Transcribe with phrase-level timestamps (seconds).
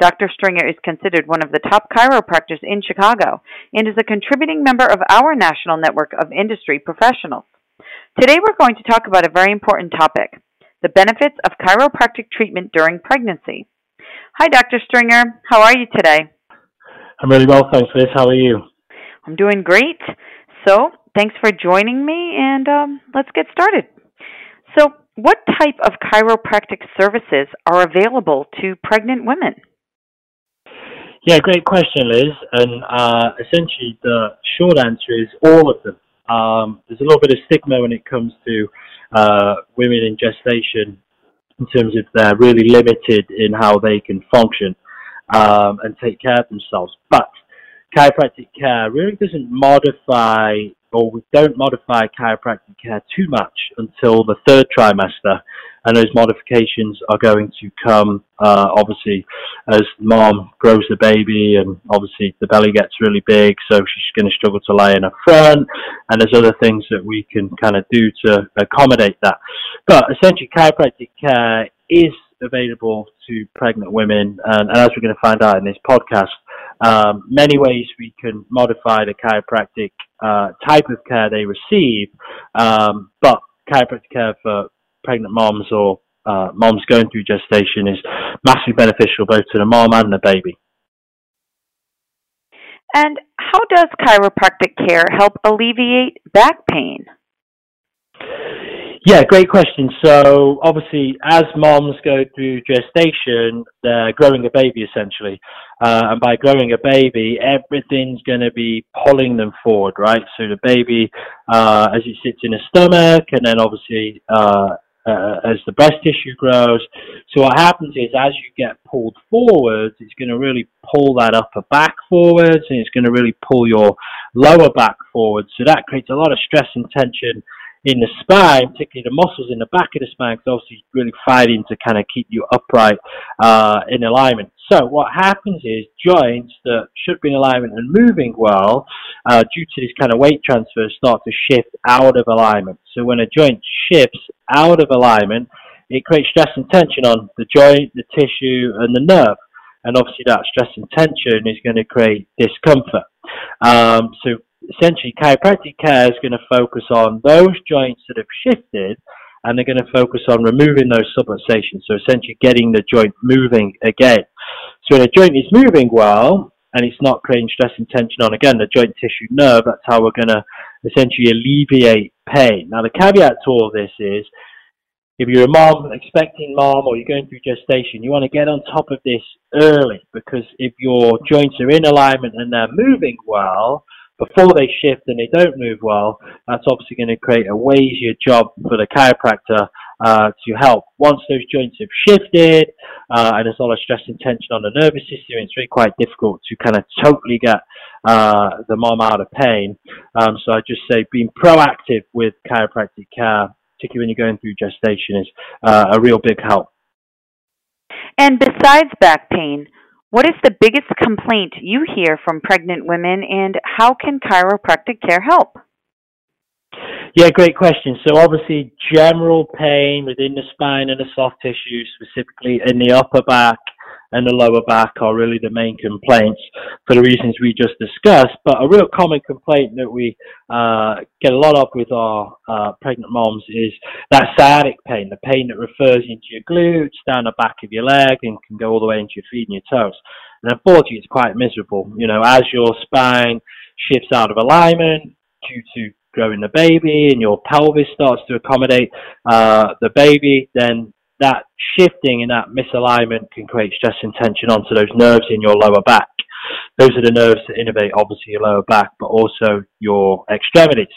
[0.00, 0.28] Dr.
[0.32, 4.84] Stringer is considered one of the top chiropractors in Chicago and is a contributing member
[4.84, 7.44] of our national network of industry professionals.
[8.20, 10.40] Today we're going to talk about a very important topic
[10.82, 13.66] the benefits of chiropractic treatment during pregnancy.
[14.36, 14.78] Hi, Dr.
[14.84, 15.40] Stringer.
[15.48, 16.30] How are you today?
[17.20, 18.08] I'm really well, thanks, Liz.
[18.12, 18.58] How are you?
[19.26, 20.00] I'm doing great.
[20.68, 23.86] So, thanks for joining me, and um, let's get started.
[24.78, 29.54] So, what type of chiropractic services are available to pregnant women?
[31.26, 32.36] Yeah, great question, Liz.
[32.52, 35.96] And uh, essentially, the short answer is all of them.
[36.28, 38.68] Um, there's a little bit of stigma when it comes to
[39.14, 40.98] uh, women in gestation
[41.58, 44.76] in terms of they're really limited in how they can function
[45.34, 46.92] um, and take care of themselves.
[47.08, 47.30] But
[47.96, 50.56] chiropractic care really doesn't modify
[50.94, 55.40] or we don't modify chiropractic care too much until the third trimester
[55.86, 59.24] and those modifications are going to come uh, obviously
[59.70, 64.30] as mom grows the baby and obviously the belly gets really big so she's going
[64.30, 65.66] to struggle to lie in her front
[66.10, 69.38] and there's other things that we can kind of do to accommodate that.
[69.86, 72.12] But essentially chiropractic care is
[72.42, 76.28] available to pregnant women and, and as we're going to find out in this podcast
[76.80, 79.90] um, many ways we can modify the chiropractic
[80.24, 82.08] uh, type of care they receive
[82.54, 83.40] um, but
[83.72, 84.68] chiropractic care for
[85.04, 87.98] pregnant moms or uh, moms going through gestation is
[88.44, 90.56] massively beneficial both to the mom and the baby.
[92.94, 97.04] And how does chiropractic care help alleviate back pain?
[99.06, 99.90] Yeah, great question.
[100.02, 105.38] So obviously, as moms go through gestation, they're growing a baby essentially,
[105.84, 110.22] uh, and by growing a baby, everything's going to be pulling them forward, right?
[110.38, 111.10] So the baby,
[111.52, 114.76] uh, as it sits in the stomach, and then obviously uh,
[115.06, 116.80] uh, as the breast tissue grows.
[117.36, 121.34] So what happens is as you get pulled forwards, it's going to really pull that
[121.34, 123.96] upper back forwards and it's going to really pull your
[124.34, 125.50] lower back forwards.
[125.58, 127.42] So that creates a lot of stress and tension
[127.84, 131.12] in the spine, particularly the muscles in the back of the spine, because obviously really
[131.26, 132.98] fighting to kind of keep you upright
[133.42, 134.50] uh, in alignment.
[134.72, 138.86] So what happens is joints that should be in alignment and moving well,
[139.28, 142.80] uh, due to this kind of weight transfer, start to shift out of alignment.
[142.96, 143.60] So when a joint
[143.92, 144.20] shifts
[144.54, 145.48] out of alignment,
[145.90, 149.36] it creates stress and tension on the joint, the tissue, and the nerve.
[149.84, 153.04] And obviously that stress and tension is going to create discomfort.
[153.60, 154.38] Um, so
[154.70, 158.98] essentially chiropractic care is going to focus on those joints that have shifted
[159.44, 161.82] and they're going to focus on removing those subluxations.
[161.86, 164.24] So essentially getting the joint moving again.
[164.90, 168.34] So when a joint is moving well and it's not creating stress and tension on
[168.34, 170.44] again the joint tissue nerve, that's how we're going to
[170.84, 172.68] essentially alleviate pain.
[172.70, 174.24] Now the caveat to all this is
[175.18, 178.48] if you're a mom, expecting mom, or you're going through gestation, you want to get
[178.48, 179.22] on top of this
[179.54, 183.84] early because if your joints are in alignment and they're moving well,
[184.18, 187.76] before they shift and they don't move well, that's obviously going to create a way
[187.76, 189.68] easier job for the chiropractor
[190.04, 190.84] uh, to help.
[190.98, 192.70] Once those joints have shifted
[193.10, 195.68] uh, and there's a lot of stress and tension on the nervous system, it's really
[195.68, 197.58] quite difficult to kind of totally get
[198.06, 199.76] uh, the mom out of pain.
[200.14, 204.54] Um, so I just say being proactive with chiropractic care, particularly when you're going through
[204.58, 205.28] gestation, is
[205.62, 206.68] uh, a real big help.
[208.18, 209.66] And besides back pain,
[210.14, 215.20] what is the biggest complaint you hear from pregnant women, and how can chiropractic care
[215.20, 215.58] help?
[217.16, 217.96] Yeah, great question.
[218.06, 223.22] So obviously, general pain within the spine and the soft tissue, specifically in the upper
[223.22, 223.58] back
[224.14, 226.40] and the lower back are really the main complaints
[226.86, 228.38] for the reasons we just discussed.
[228.44, 230.16] But a real common complaint that we
[230.48, 233.72] uh, get a lot of with our uh, pregnant moms is
[234.12, 237.82] that sciatic pain, the pain that refers into your glutes, down the back of your
[237.82, 239.98] leg, and can go all the way into your feet and your toes.
[240.44, 241.92] And unfortunately, it's quite miserable.
[241.96, 243.40] You know, as your spine
[243.90, 245.16] shifts out of alignment
[245.48, 248.90] due to growing the baby and your pelvis starts to accommodate
[249.28, 251.44] uh, the baby, then that
[251.78, 255.82] shifting and that misalignment can create stress and tension onto those nerves in your lower
[255.86, 256.08] back.
[256.78, 260.92] Those are the nerves that innervate obviously your lower back, but also your extremities.